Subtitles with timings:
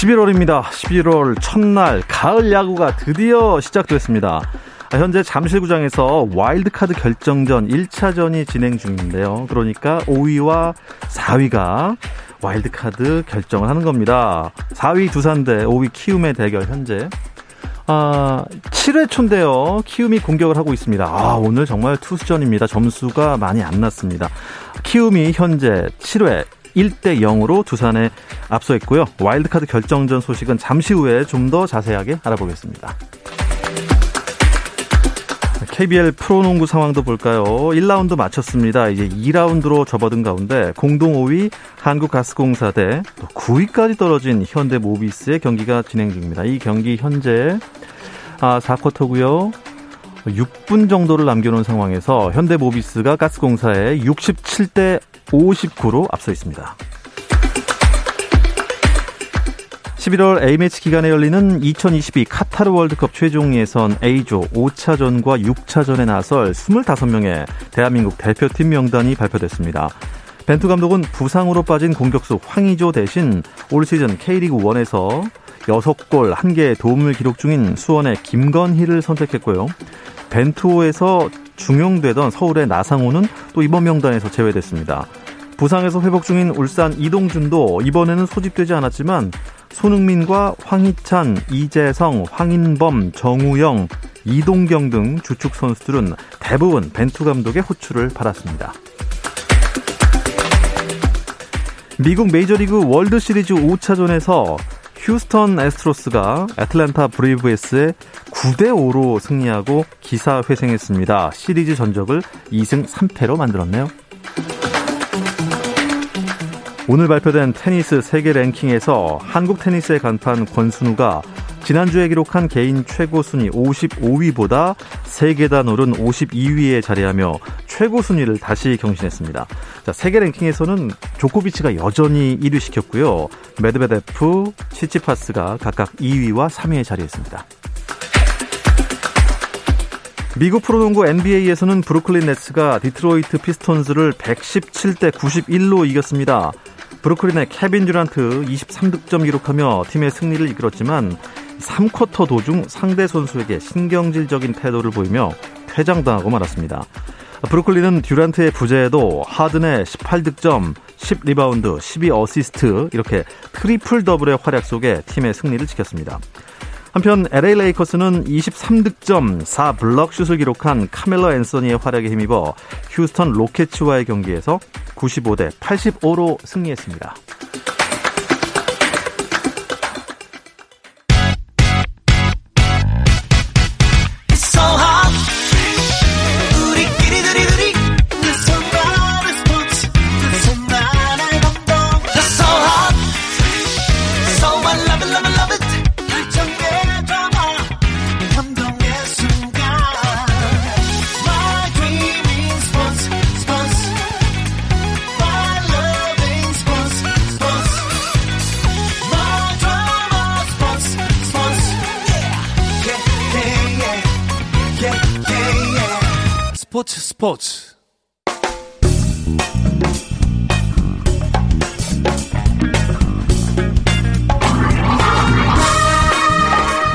[0.00, 0.62] 11월입니다.
[0.62, 4.40] 11월 첫날 가을 야구가 드디어 시작됐습니다.
[4.92, 9.46] 현재 잠실구장에서 와일드카드 결정전 1차전이 진행 중인데요.
[9.50, 11.98] 그러니까 5위와 4위가
[12.40, 14.52] 와일드카드 결정을 하는 겁니다.
[14.72, 17.10] 4위 두산 대 5위 키움의 대결 현재
[17.86, 19.82] 아, 7회 초인데요.
[19.84, 21.04] 키움이 공격을 하고 있습니다.
[21.04, 22.66] 아, 오늘 정말 투수전입니다.
[22.66, 24.30] 점수가 많이 안 났습니다.
[24.82, 28.10] 키움이 현재 7회 1대 0으로 두산에
[28.48, 29.04] 앞서 있고요.
[29.20, 32.94] 와일드카드 결정전 소식은 잠시 후에 좀 더 자세하게 알아보겠습니다.
[35.72, 37.44] KBL 프로농구 상황도 볼까요?
[37.44, 38.88] 1라운드 마쳤습니다.
[38.88, 43.02] 이제 2라운드로 접어든 가운데 공동 5위 한국가스공사 대
[43.34, 46.44] 9위까지 떨어진 현대모비스의 경기가 진행 중입니다.
[46.44, 47.58] 이 경기 현재
[48.40, 49.52] 아, 4쿼터고요.
[50.26, 56.76] 6분 정도를 남겨놓은 상황에서 현대모비스가 가스공사에 67대 59로 앞서 있습니다.
[59.96, 68.16] 11월 A매치 기간에 열리는 2022 카타르 월드컵 최종 예선 A조 5차전과 6차전에 나설 25명의 대한민국
[68.16, 69.90] 대표팀 명단이 발표됐습니다.
[70.46, 77.38] 벤투 감독은 부상으로 빠진 공격수 황의조 대신 올 시즌 K리그 1에서 6골 1개의 도움을 기록
[77.38, 79.66] 중인 수원의 김건희를 선택했고요.
[80.30, 81.28] 벤투에서
[81.60, 85.06] 중용되던 서울의 나상호는 또 이번 명단에서 제외됐습니다.
[85.56, 89.30] 부상에서 회복 중인 울산 이동준도 이번에는 소집되지 않았지만
[89.72, 93.88] 손흥민과 황희찬, 이재성, 황인범, 정우영,
[94.24, 98.72] 이동경 등 주축 선수들은 대부분 벤투 감독의 호출을 받았습니다.
[101.98, 104.56] 미국 메이저리그 월드 시리즈 5차전에서
[105.00, 107.94] 휴스턴 애스트로스가 애틀랜타 브레이브스에
[108.32, 111.30] 9대 5로 승리하고 기사 회생했습니다.
[111.32, 112.20] 시리즈 전적을
[112.52, 113.88] 2승 3패로 만들었네요.
[116.92, 121.22] 오늘 발표된 테니스 세계 랭킹에서 한국 테니스의 간판 권순우가
[121.62, 124.74] 지난주에 기록한 개인 최고 순위 55위보다
[125.04, 129.46] 3계단 오른 52위에 자리하며 최고 순위를 다시 경신했습니다.
[129.86, 133.28] 자, 세계 랭킹에서는 조코비치가 여전히 1위 시켰고요.
[133.62, 137.46] 메드베데프, 치치파스가 각각 2위와 3위에 자리했습니다.
[140.40, 146.50] 미국 프로농구 NBA에서는 브루클린 네츠가 디트로이트 피스톤즈를 117대 91로 이겼습니다.
[147.02, 151.16] 브루클린의 케빈 듀란트 23득점 기록하며 팀의 승리를 이끌었지만
[151.58, 155.32] 3쿼터 도중 상대 선수에게 신경질적인 태도를 보이며
[155.68, 156.84] 퇴장당하고 말았습니다.
[157.48, 166.18] 브루클린은 듀란트의 부재에도 하든의 18득점, 10리바운드, 12어시스트 이렇게 트리플 더블의 활약 속에 팀의 승리를 지켰습니다.
[166.92, 172.54] 한편 LA 레이커스는 23득점, 4블럭 슛을 기록한 카멜로 앤서니의 활약에 힘입어
[172.90, 174.58] 휴스턴 로켓츠와의 경기에서
[175.00, 177.14] 95대 85로 승리했습니다.
[217.30, 217.76] 스포츠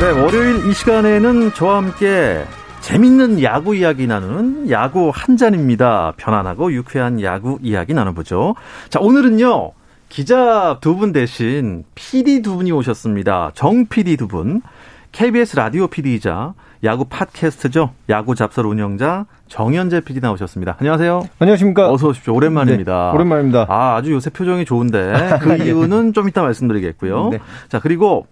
[0.02, 2.44] 네, 월요일 이 시간에는 저와 함께
[2.82, 6.14] 재밌는 야구 이야기 나누는 야구 한 잔입니다.
[6.18, 8.56] 편안하고 유쾌한 야구 이야기 나눠보죠.
[8.90, 9.72] 자, 오늘은요,
[10.10, 13.52] 기자 두 분 대신 PD 두 분이 오셨습니다.
[13.56, 14.62] 정 PD 두 분.
[15.16, 17.92] KBS 라디오 PD이자 야구 팟캐스트죠.
[18.10, 20.76] 야구 잡설 운영자 정현재 PD 나오셨습니다.
[20.78, 21.30] 안녕하세요.
[21.40, 21.90] 안녕하십니까.
[21.90, 22.34] 어서 오십시오.
[22.36, 23.12] 오랜만입니다.
[23.12, 23.66] 네, 오랜만입니다.
[23.70, 25.68] 아, 아주 요새 표정이 좋은데 그 예.
[25.68, 27.30] 이유는 좀 이따 말씀드리겠고요.
[27.30, 27.40] 네.
[27.70, 28.28] 자, 그리고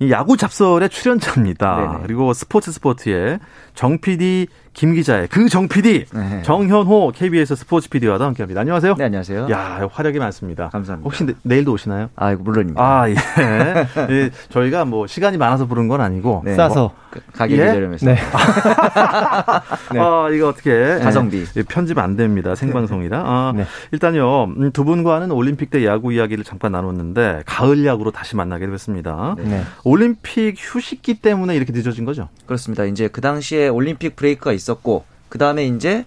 [0.00, 1.76] 이 야구 잡설의 출연자입니다.
[1.76, 2.02] 네네.
[2.02, 3.38] 그리고 스포츠 스포츠의
[3.74, 6.42] 정 PD 김 기자의 그정 PD, 네.
[6.42, 8.62] 정현호 KBS 스포츠 PD와도 함께합니다.
[8.62, 8.94] 안녕하세요.
[8.96, 9.48] 네, 안녕하세요.
[9.50, 10.70] 야, 화력이 많습니다.
[10.70, 11.04] 감사합니다.
[11.06, 12.08] 혹시 내, 내일도 오시나요?
[12.16, 12.82] 아, 물론입니다.
[12.82, 13.14] 아, 예.
[14.10, 14.30] 예.
[14.48, 16.54] 저희가 뭐 시간이 많아서 부른 건 아니고 네.
[16.54, 16.94] 싸서 뭐,
[17.32, 17.72] 가격이 예?
[17.72, 18.06] 저렴해서.
[18.06, 18.14] 네.
[19.92, 19.98] 네.
[19.98, 22.54] 아, 이거 어떻게 가성비 예, 편집 안 됩니다.
[22.54, 23.18] 생방송이라.
[23.18, 23.64] 아, 네.
[23.90, 24.44] 일단요.
[24.44, 29.36] 음, 두 분과는 올림픽 때 야구 이야기를 잠깐 나눴는데 가을 야구로 다시 만나게 됐습니다.
[29.38, 29.62] 네.
[29.84, 32.28] 올림픽 휴식기 때문에 이렇게 늦어진 거죠?
[32.46, 32.84] 그렇습니다.
[32.84, 36.04] 이제 그 당시에 올림픽 브레이크가 있었고 그 다음에 이제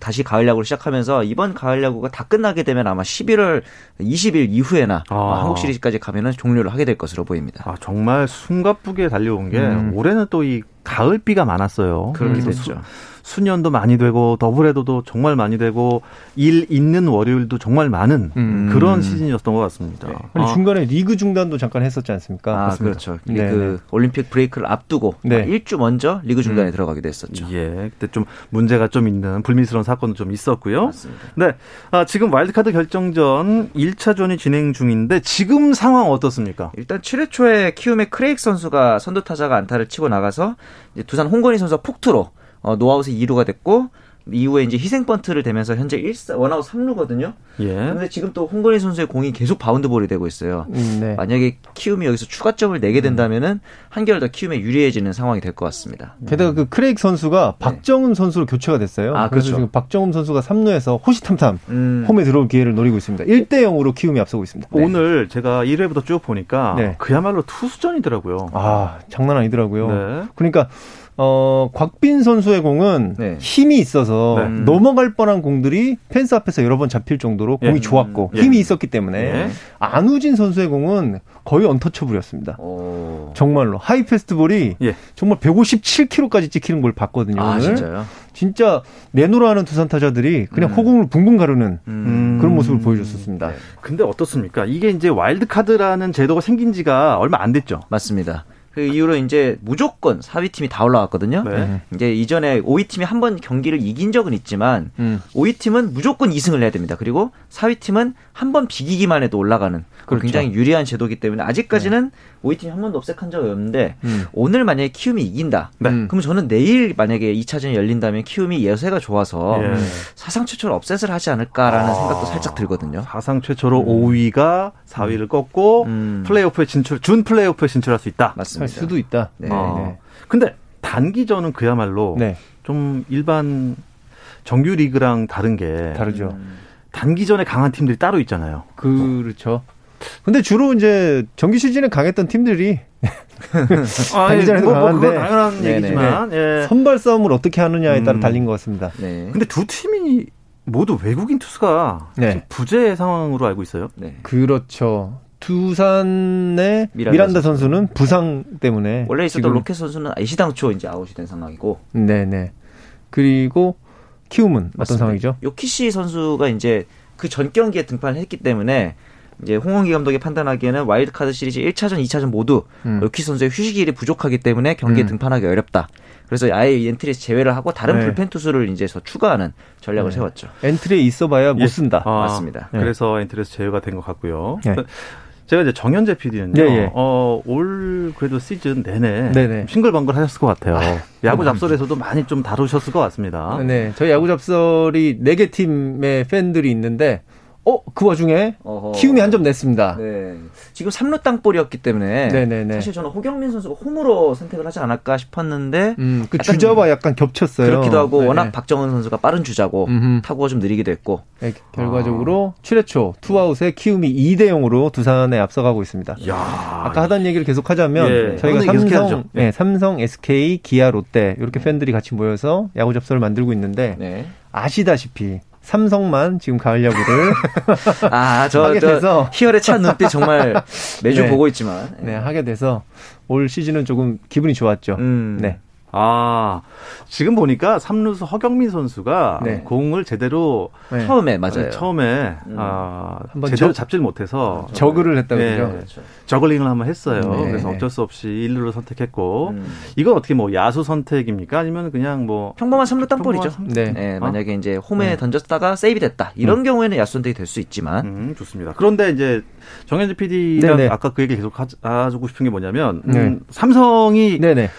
[0.00, 3.62] 다시 가을 야구를 시작하면서 이번 가을 야구가 다 끝나게 되면 아마 11월
[4.00, 5.38] 20일 이후에나 아.
[5.40, 7.64] 한국 시리즈까지 가면은 종료를 하게 될 것으로 보입니다.
[7.66, 9.92] 아, 정말 숨가쁘게 달려온 게 음.
[9.94, 12.12] 올해는 또 이 가을비가 많았어요.
[12.14, 12.62] 그렇게 됐죠.
[12.62, 16.02] 순연도 많이 되고 더블헤더도 정말 많이 되고
[16.36, 18.68] 일 있는 월요일도 정말 많은 음.
[18.72, 20.08] 그런 시즌이었던 것 같습니다.
[20.08, 20.14] 네.
[20.34, 20.52] 아니, 아.
[20.52, 22.52] 중간에 리그 중단도 잠깐 했었지 않습니까?
[22.52, 22.98] 아, 맞습니다.
[22.98, 23.18] 그렇죠.
[23.24, 23.50] 네.
[23.50, 25.46] 그 올림픽 브레이크를 앞두고 네.
[25.46, 26.72] 1주 먼저 리그 중단에 음.
[26.72, 27.46] 들어가기도 했었죠.
[27.52, 27.90] 예.
[27.92, 30.86] 그때 좀 문제가 좀 있는 불미스러운 사건도 좀 있었고요.
[30.86, 31.22] 맞습니다.
[31.36, 31.52] 네.
[31.90, 36.72] 아, 지금 와일드카드 결정전 1차전이 진행 중인데 지금 상황 어떻습니까?
[36.76, 40.56] 일단 7회 초에 키움의 크레익 선수가 선두 타자가 안타를 치고 나가서
[41.06, 42.30] 두산 홍건희 선수가 폭투로
[42.62, 43.88] 어, 노아웃의 2루가 됐고
[44.32, 47.32] 이후에 이제 희생 번트를 대면서 현재 1사 원아웃 3루거든요.
[47.60, 47.66] 예.
[47.74, 50.66] 그런데 지금 또 홍건희 선수의 공이 계속 바운드 볼이 되고 있어요.
[50.72, 51.14] 음, 네.
[51.16, 56.14] 만약에 키움이 여기서 추가점을 내게 된다면은 한결 더 키움에 유리해지는 상황이 될 것 같습니다.
[56.28, 57.64] 게다가 그 크레이그 선수가 네.
[57.64, 59.16] 박정음 선수로 교체가 됐어요.
[59.16, 59.56] 아, 그래서 그렇죠.
[59.56, 62.04] 지금 박정음 선수가 3루에서 호시탐탐 음.
[62.06, 63.24] 홈에 들어올 기회를 노리고 있습니다.
[63.24, 64.68] 1대 0으로 키움이 앞서고 있습니다.
[64.72, 64.84] 네.
[64.84, 66.94] 오늘 제가 1회부터 쭉 보니까 네.
[66.98, 68.50] 그야말로 투수전이더라고요.
[68.52, 69.88] 아, 장난 아니더라고요.
[69.88, 70.22] 네.
[70.36, 70.68] 그러니까
[71.22, 73.36] 어, 곽빈 선수의 공은 네.
[73.38, 74.48] 힘이 있어서 네.
[74.62, 77.80] 넘어갈 뻔한 공들이 펜스 앞에서 여러 번 잡힐 정도로 공이 예.
[77.80, 78.40] 좋았고 예.
[78.40, 79.50] 힘이 있었기 때문에 예.
[79.78, 82.56] 안우진 선수의 공은 거의 untouchable이었습니다.
[82.58, 83.32] 오.
[83.34, 84.96] 정말로 high fastball이 예.
[85.14, 87.42] 정말 157km까지 찍히는 걸 봤거든요.
[87.42, 87.60] 아, 오늘.
[87.60, 88.06] 진짜요?
[88.32, 90.74] 진짜 내노라 하는 두산 타자들이 그냥 음.
[90.74, 92.38] 허공을 붕붕 가르는 음.
[92.40, 93.48] 그런 모습을 보여줬었습니다.
[93.48, 93.54] 네.
[93.82, 94.64] 근데 어떻습니까?
[94.64, 97.80] 이게 이제 와일드 카드라는 제도가 생긴 지가 얼마 안 됐죠.
[97.90, 98.46] 맞습니다.
[98.80, 101.42] 그 이후로 이제 무조건 4위 팀이 다 올라왔거든요.
[101.44, 101.82] 네.
[101.94, 105.20] 이제 이전에 5위 팀이 한 번 경기를 이긴 적은 있지만 음.
[105.34, 106.96] 5위 팀은 무조건 2승을 해야 됩니다.
[106.98, 110.22] 그리고 4위 팀은 한 번 비기기만 해도 올라가는 그렇죠.
[110.22, 112.48] 굉장히 유리한 제도이기 때문에 아직까지는 네.
[112.48, 114.24] 5위 팀이 한 번도 upset한 적이 없는데 음.
[114.32, 115.72] 오늘 만약에 키움이 이긴다.
[115.78, 115.90] 네.
[116.08, 119.74] 그럼 저는 내일 만약에 2차전이 열린다면 키움이 기세가 좋아서 예.
[120.14, 121.94] 사상 최초로 업셋을 하지 않을까라는 아.
[121.94, 123.02] 생각도 살짝 들거든요.
[123.02, 123.86] 사상 최초로 음.
[123.86, 126.24] 5위가 4위를 꺾고 음.
[126.26, 128.34] 플레이오프에 진출 준 플레이오프에 진출할 수 있다.
[128.36, 128.62] 맞습니다.
[128.62, 129.30] 할 수도 있다.
[129.36, 129.48] 네.
[129.50, 129.74] 아.
[129.78, 129.98] 네.
[130.28, 132.36] 근데 단기전은 그야말로 네.
[132.62, 133.76] 좀 일반
[134.44, 136.30] 정규 리그랑 다른 게 다르죠.
[136.32, 136.58] 음.
[136.92, 138.64] 단기전에 강한 팀들이 따로 있잖아요.
[138.76, 139.62] 그렇죠.
[140.24, 142.80] 근데 주로 이제 정규 시즌에 강했던 팀들이
[144.14, 145.76] 아, 단기전에도 뭐, 뭐 강한데 뭐 당연한 네네.
[145.76, 146.66] 얘기지만 예.
[146.68, 148.20] 선발 싸움을 어떻게 하느냐에 따라 음.
[148.20, 148.90] 달린 것 같습니다.
[148.98, 149.28] 네.
[149.32, 150.26] 근데 두 팀이
[150.64, 152.44] 모두 외국인 투수가 네.
[152.48, 153.88] 부재 상황으로 알고 있어요.
[153.96, 154.16] 네.
[154.22, 155.20] 그렇죠.
[155.40, 161.26] 두산의 미란다, 미란다 선수 는 부상 때문에 원래 있었던 로켓 선수는 애시당초 이제 아웃이 된
[161.26, 161.80] 상황이고.
[161.92, 162.52] 네네.
[163.08, 163.76] 그리고
[164.28, 164.82] 키움은 맞습니다.
[164.82, 165.36] 어떤 상황이죠?
[165.42, 166.86] 요키시 선수가 이제
[167.16, 168.96] 그 전 경기에 등판을 했기 때문에
[169.42, 173.00] 이제 홍원기 감독이 판단하기에는 와일드카드 시리즈 1차전, 2차전 모두 음.
[173.02, 175.08] 요키 선수의 휴식일이 부족하기 때문에 경기에 음.
[175.08, 175.88] 등판하기 어렵다.
[176.26, 178.04] 그래서 아예 엔트리에서 제외를 하고 다른 네.
[178.04, 180.14] 불펜 투수를 이제 추가하는 전략을 네.
[180.16, 180.48] 세웠죠.
[180.62, 181.66] 엔트리에 있어봐야 못 예.
[181.66, 182.02] 쓴다.
[182.06, 182.68] 아, 맞습니다.
[182.72, 182.78] 네.
[182.78, 184.58] 그래서 엔트리에서 제외가 된 것 같고요.
[184.64, 184.76] 네.
[185.46, 186.62] 제가 이제 정현재 PD는요.
[186.62, 186.90] 예, 예.
[186.94, 189.66] 어, 올 그래도 시즌 내내 네네.
[189.68, 190.76] 싱글벙글 하셨을 것 같아요.
[190.76, 193.58] 아, 야구 잡설에서도 많이 좀 다루셨을 것 같습니다.
[193.66, 197.22] 네, 저희 야구 잡설이 네 개 팀의 팬들이 있는데
[197.66, 198.92] 어, 그 와중에 어허.
[198.92, 199.96] 키움이 한 점 냈습니다.
[199.98, 200.34] 네.
[200.72, 202.74] 지금 3루 땅볼이었기 때문에 네네네.
[202.74, 207.66] 사실 저는 허경민 선수가 홈으로 선택을 하지 않을까 싶었는데 음, 그 주자와 약간 겹쳤어요.
[207.68, 208.28] 그렇기도 하고 네네.
[208.28, 210.22] 워낙 박정음 선수가 빠른 주자고 음흠.
[210.22, 212.62] 타구가 좀 느리기도 했고 네, 결과적으로 아.
[212.62, 216.16] 7회 초 투아웃에 키움이 2대 0으로 두산에 앞서가고 있습니다.
[216.28, 216.34] 야.
[216.84, 218.36] 아까 하던 얘기를 계속 하자면 예.
[218.38, 223.96] 저희가 삼성, 네, 삼성, SK, 기아, 롯데 이렇게 팬들이 같이 모여서 야구 접설을 만들고 있는데
[223.98, 224.26] 네.
[224.50, 225.40] 아시다시피
[225.70, 227.32] 삼성만 지금 가을 야구를
[228.10, 230.60] 아, 저, 하게 돼서 희열에 찬 눈빛 정말
[231.04, 231.30] 매주 네.
[231.30, 232.12] 보고 있지만 네.
[232.12, 232.14] 네.
[232.16, 232.82] 하게 돼서
[233.28, 234.96] 올 시즌은 조금 기분이 좋았죠.
[234.98, 235.38] 음.
[235.40, 235.60] 네.
[235.92, 236.62] 아,
[237.08, 239.60] 지금 보니까 삼루수 허경민 선수가 네.
[239.64, 241.06] 공을 제대로 네.
[241.06, 241.66] 처음에 맞아요.
[241.66, 242.56] 어, 처음에 음.
[242.58, 245.58] 아, 한번 제대로 저, 잡질 못해서 아, 저그를 했다고 네.
[245.80, 246.00] 그죠.
[246.26, 247.20] 저글링을 한번 했어요.
[247.20, 247.50] 네.
[247.50, 249.66] 그래서 어쩔 수 없이 1루를 선택했고 음.
[249.96, 251.58] 이건 어떻게 뭐 야수 선택입니까?
[251.58, 253.50] 아니면 그냥 뭐 평범한 삼루 땅볼이죠.
[253.66, 253.92] 네.
[253.92, 254.16] 네.
[254.16, 254.20] 어?
[254.20, 255.16] 만약에 이제 홈에 네.
[255.16, 256.32] 던졌다가 세이브 됐다.
[256.36, 256.62] 이런 음.
[256.64, 258.74] 경우에는 야수 선택이 될 수 있지만 음, 좋습니다.
[258.76, 259.42] 그런데 이제
[259.86, 264.70] 정현재 PD가 아까 그 얘기 계속 하고 싶은 게 뭐냐면 음, 삼성이 네네.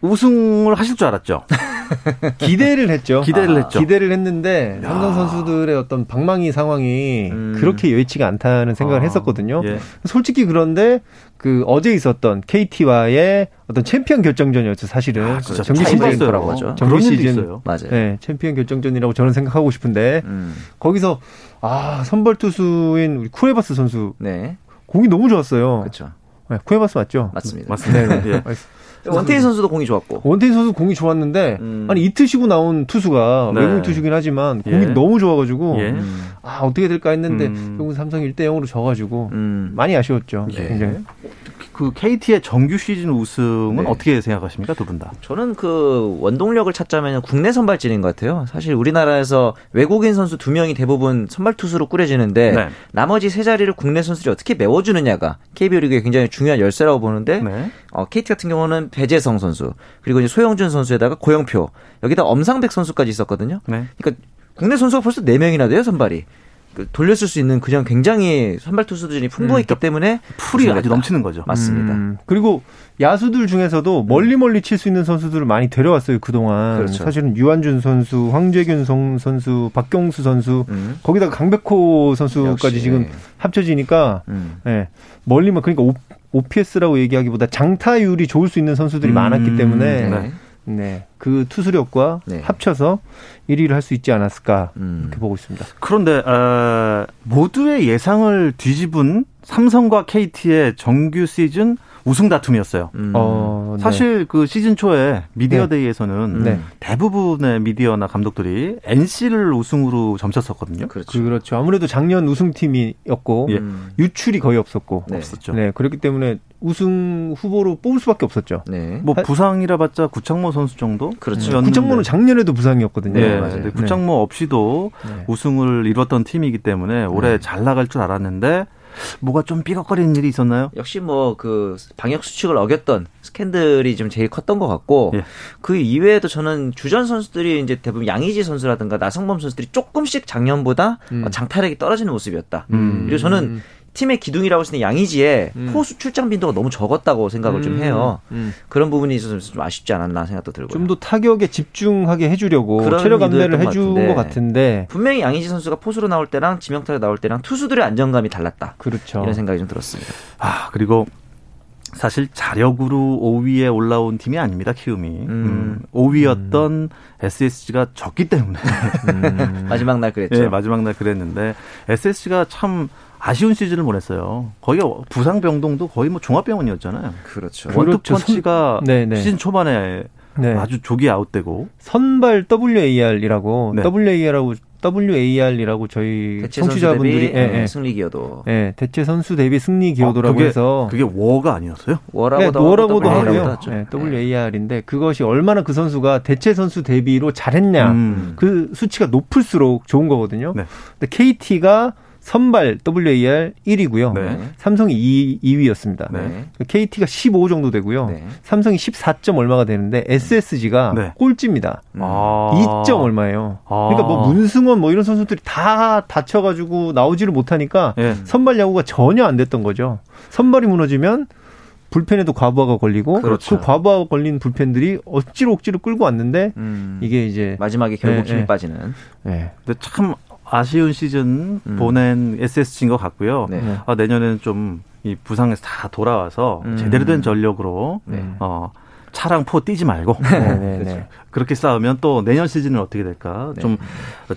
[0.00, 1.44] 우승을 하실 줄 알았죠.
[2.38, 3.22] 기대를 했죠.
[3.22, 3.78] 기대를 아, 했죠.
[3.80, 4.88] 기대를 했는데 야.
[4.88, 7.54] 삼성 선수들의 어떤 방망이 상황이 음.
[7.56, 9.04] 그렇게 여의치가 않다는 생각을 아.
[9.04, 9.62] 했었거든요.
[9.64, 9.78] 예.
[10.04, 11.00] 솔직히 그런데
[11.36, 15.24] 그 어제 있었던 KT와의 어떤 챔피언 결정전이었죠, 사실은.
[15.24, 16.74] 아, 정규 시즌이라고 하죠.
[16.76, 17.30] 정규 시즌.
[17.30, 17.62] 있어요.
[17.64, 17.90] 맞아요.
[17.90, 20.54] 네, 챔피언 결정전이라고 저는 생각하고 싶은데 음.
[20.78, 21.20] 거기서
[21.60, 24.56] 아, 선발 투수인 우리 쿠에바스 선수 네.
[24.86, 25.80] 공이 너무 좋았어요.
[25.80, 26.10] 그렇죠.
[26.48, 27.30] 네, 쿠에바스 맞죠?
[27.34, 27.68] 맞습니다.
[27.70, 28.20] 맞습니다.
[28.22, 28.42] 네, 네.
[29.08, 30.22] 원태인 선수도 공이 좋았고.
[30.24, 31.86] 원태인 선수 공이 좋았는데 음.
[31.88, 33.60] 아니 이틀 쉬고 나온 투수가 네.
[33.60, 34.86] 외국인 투수긴 하지만 공이 예.
[34.86, 35.94] 너무 좋아가지고 예.
[36.42, 37.74] 아 어떻게 될까 했는데 음.
[37.78, 39.70] 결국 삼성 1대 0으로 져가지고 음.
[39.76, 40.48] 많이 아쉬웠죠.
[40.52, 40.68] 예.
[40.68, 40.94] 굉장히.
[41.72, 43.82] 그 KT의 정규 시즌 우승은 네.
[43.86, 45.12] 어떻게 생각하십니까 두 분 다?
[45.20, 48.46] 저는 그 원동력을 찾자면 국내 선발진인 것 같아요.
[48.48, 52.68] 사실 우리나라에서 외국인 선수 두 명이 대부분 선발 투수로 꾸려지는데 네.
[52.92, 57.70] 나머지 세 자리를 국내 선수들이 어떻게 메워주느냐가 KBO 리그의 굉장히 중요한 열쇠라고 보는데 네.
[57.92, 61.70] 어, KT 같은 경우는 배재성 선수 그리고 이제 소영준 선수에다가 고영표
[62.02, 63.60] 여기다 엄상백 선수까지 있었거든요.
[63.66, 63.86] 네.
[63.96, 64.22] 그러니까
[64.54, 66.24] 국내 선수가 벌써 네 명이나 돼요 선발이.
[66.74, 71.42] 그 돌렸을 수 있는 그냥 굉장히 선발 투수들이 풍부했기 음, 때문에 풀이 아주 넘치는 거죠.
[71.46, 71.94] 맞습니다.
[71.94, 72.62] 음, 그리고
[73.00, 76.76] 야수들 중에서도 멀리 멀리 칠 수 있는 선수들을 많이 데려왔어요 그 동안.
[76.76, 77.02] 그렇죠.
[77.02, 80.98] 사실은 유한준 선수, 황재균 선수, 박경수 선수, 음.
[81.02, 82.80] 거기다가 강백호 선수까지 역시.
[82.82, 84.56] 지금 합쳐지니까 음.
[84.64, 84.88] 네,
[85.24, 85.94] 멀리만 그러니까 오,
[86.32, 89.14] OPS라고 얘기하기보다 장타율이 좋을 수 있는 선수들이 음.
[89.14, 90.08] 많았기 때문에.
[90.10, 90.32] 네.
[90.68, 91.06] 네.
[91.18, 92.40] 그 투수력과 네.
[92.42, 92.98] 합쳐서
[93.48, 95.02] 1위를 할 수 있지 않았을까 음.
[95.04, 95.64] 이렇게 보고 있습니다.
[95.78, 102.90] 그런데 어, 모두의 예상을 뒤집은 삼성과 KT의 정규 시즌 우승 다툼이었어요.
[102.94, 103.12] 음.
[103.14, 103.82] 어, 네.
[103.82, 105.76] 사실 그 시즌 초에 미디어 네.
[105.76, 106.60] 데이에서는 네.
[106.78, 110.86] 대부분의 미디어나 감독들이 NC를 우승으로 점쳤었거든요.
[110.86, 111.22] 그렇죠.
[111.22, 111.56] 그렇죠.
[111.56, 113.60] 아무래도 작년 우승팀이었고 예.
[113.98, 115.16] 유출이 거의 없었고 네.
[115.16, 115.52] 없었죠.
[115.52, 118.62] 네, 그렇기 때문에 우승 후보로 뽑을 수밖에 없었죠.
[118.68, 119.00] 네.
[119.02, 121.10] 뭐 부상이라 봤자 구창모 선수 정도?
[121.18, 121.60] 그렇죠.
[121.60, 123.20] 구창모는 작년에도 부상이었거든요.
[123.20, 123.64] 네, 맞아요.
[123.64, 123.70] 네.
[123.70, 124.92] 구창모 없이도
[125.26, 128.66] 우승을 이뤘던 팀이기 때문에 올해 잘 나갈 줄 알았는데
[129.20, 130.70] 뭐가 좀 삐걱거리는 일이 있었나요?
[130.76, 135.24] 역시 뭐 그 방역 수칙을 어겼던 스캔들이 좀 제일 컸던 것 같고 예.
[135.60, 141.24] 그 이외에도 저는 주전 선수들이 이제 대부분 양의지 선수라든가 나성범 선수들이 조금씩 작년보다 음.
[141.30, 142.66] 장타력이 떨어지는 모습이었다.
[142.70, 143.04] 음.
[143.06, 143.62] 그리고 저는
[143.96, 145.70] 팀의 기둥이라고 할수 있는 양의지의 음.
[145.72, 147.62] 포수 출장 빈도가 너무 적었다고 생각을 음.
[147.62, 148.20] 좀 해요.
[148.30, 148.52] 음.
[148.68, 150.72] 그런 부분이 있어서 좀 아쉽지 않았나 생각도 들고요.
[150.72, 156.06] 좀 더 타격에 집중하게 해주려고 체력 감내를 해준 것, 것 같은데 분명히 양의지 선수가 포수로
[156.06, 158.74] 나올 때랑 지명타로 나올 때랑 투수들의 안정감이 달랐다.
[158.78, 159.22] 그렇죠.
[159.22, 160.12] 이런 생각이 좀 들었습니다.
[160.38, 161.06] 아 그리고
[161.94, 164.72] 사실 자력으로 5위에 올라온 팀이 아닙니다.
[164.72, 165.28] 키움이 음.
[165.28, 166.88] 음, 5위였던 음.
[167.22, 168.58] SSG가 졌기 때문에
[169.08, 169.66] 음.
[169.70, 170.38] 마지막 날 그랬죠.
[170.42, 171.54] 네, 마지막 날 그랬는데
[171.88, 172.88] SSG가 참
[173.26, 174.52] 아쉬운 시즌을 보냈어요.
[174.60, 177.12] 거기가 부상 병동도 거의 뭐 종합병원이었잖아요.
[177.24, 177.70] 그렇죠.
[177.70, 178.14] 원투 그렇죠.
[178.14, 179.16] 펀치가 네, 네.
[179.16, 180.04] 시즌 초반에
[180.38, 180.54] 네.
[180.54, 183.82] 아주 조기 아웃되고 선발 WAR이라고 네.
[183.82, 184.54] WAR라고
[184.84, 187.66] WAR이라고 저희 청취자분들이 예, 예.
[187.66, 191.98] 승리 기여도 예, 대체 선수 대비 승리 기여도라고 아, 그게, 해서 그게 워가 아니었어요?
[192.12, 193.58] 워라고도, 네, 워라고도 하고요.
[193.66, 198.32] 네, WAR인데 그것이 얼마나 그 선수가 대체 선수 대비로 잘했냐 음.
[198.36, 200.52] 그 수치가 높을수록 좋은 거거든요.
[200.54, 200.64] 네.
[201.00, 201.94] 근데 KT가
[202.26, 204.12] 선발 WAR 1위고요.
[204.12, 204.40] 네.
[204.56, 206.10] 삼성이 2, 2위였습니다.
[206.10, 206.46] 네.
[206.66, 208.06] KT가 15 정도 되고요.
[208.06, 208.24] 네.
[208.42, 211.12] 삼성이 14점 얼마가 되는데 SSG가 네.
[211.14, 211.82] 꼴찌입니다.
[212.00, 212.82] 아.
[212.84, 213.58] 2점 얼마예요.
[213.66, 213.90] 아.
[213.90, 218.14] 그러니까 뭐 문승원 뭐 이런 선수들이 다 다쳐가지고 나오지를 못하니까 네.
[218.24, 220.00] 선발 야구가 전혀 안 됐던 거죠.
[220.30, 221.28] 선발이 무너지면
[221.90, 223.56] 불펜에도 과부하가 걸리고 그렇죠.
[223.56, 226.98] 그 과부하가 걸린 불펜들이 억지로 억지로 끌고 왔는데 음.
[227.00, 228.46] 이게 이제 마지막에 결국 네, 힘이 네.
[228.46, 228.94] 빠지는.
[229.22, 229.52] 네.
[229.64, 230.14] 근데 참
[230.48, 231.76] 아쉬운 시즌 음.
[231.76, 233.46] 보낸 SSG인 것 같고요.
[233.50, 233.78] 네.
[233.86, 236.76] 아, 내년에는 좀 이 부상에서 다 돌아와서 음.
[236.76, 238.28] 제대로 된 전력으로 네.
[238.40, 238.72] 어,
[239.16, 240.78] 차랑 포 뛰지 말고 네, 네, 네.
[240.84, 241.06] 그렇죠.
[241.30, 243.62] 그렇게 싸우면 또 내년 시즌은 어떻게 될까 네.
[243.62, 243.76] 좀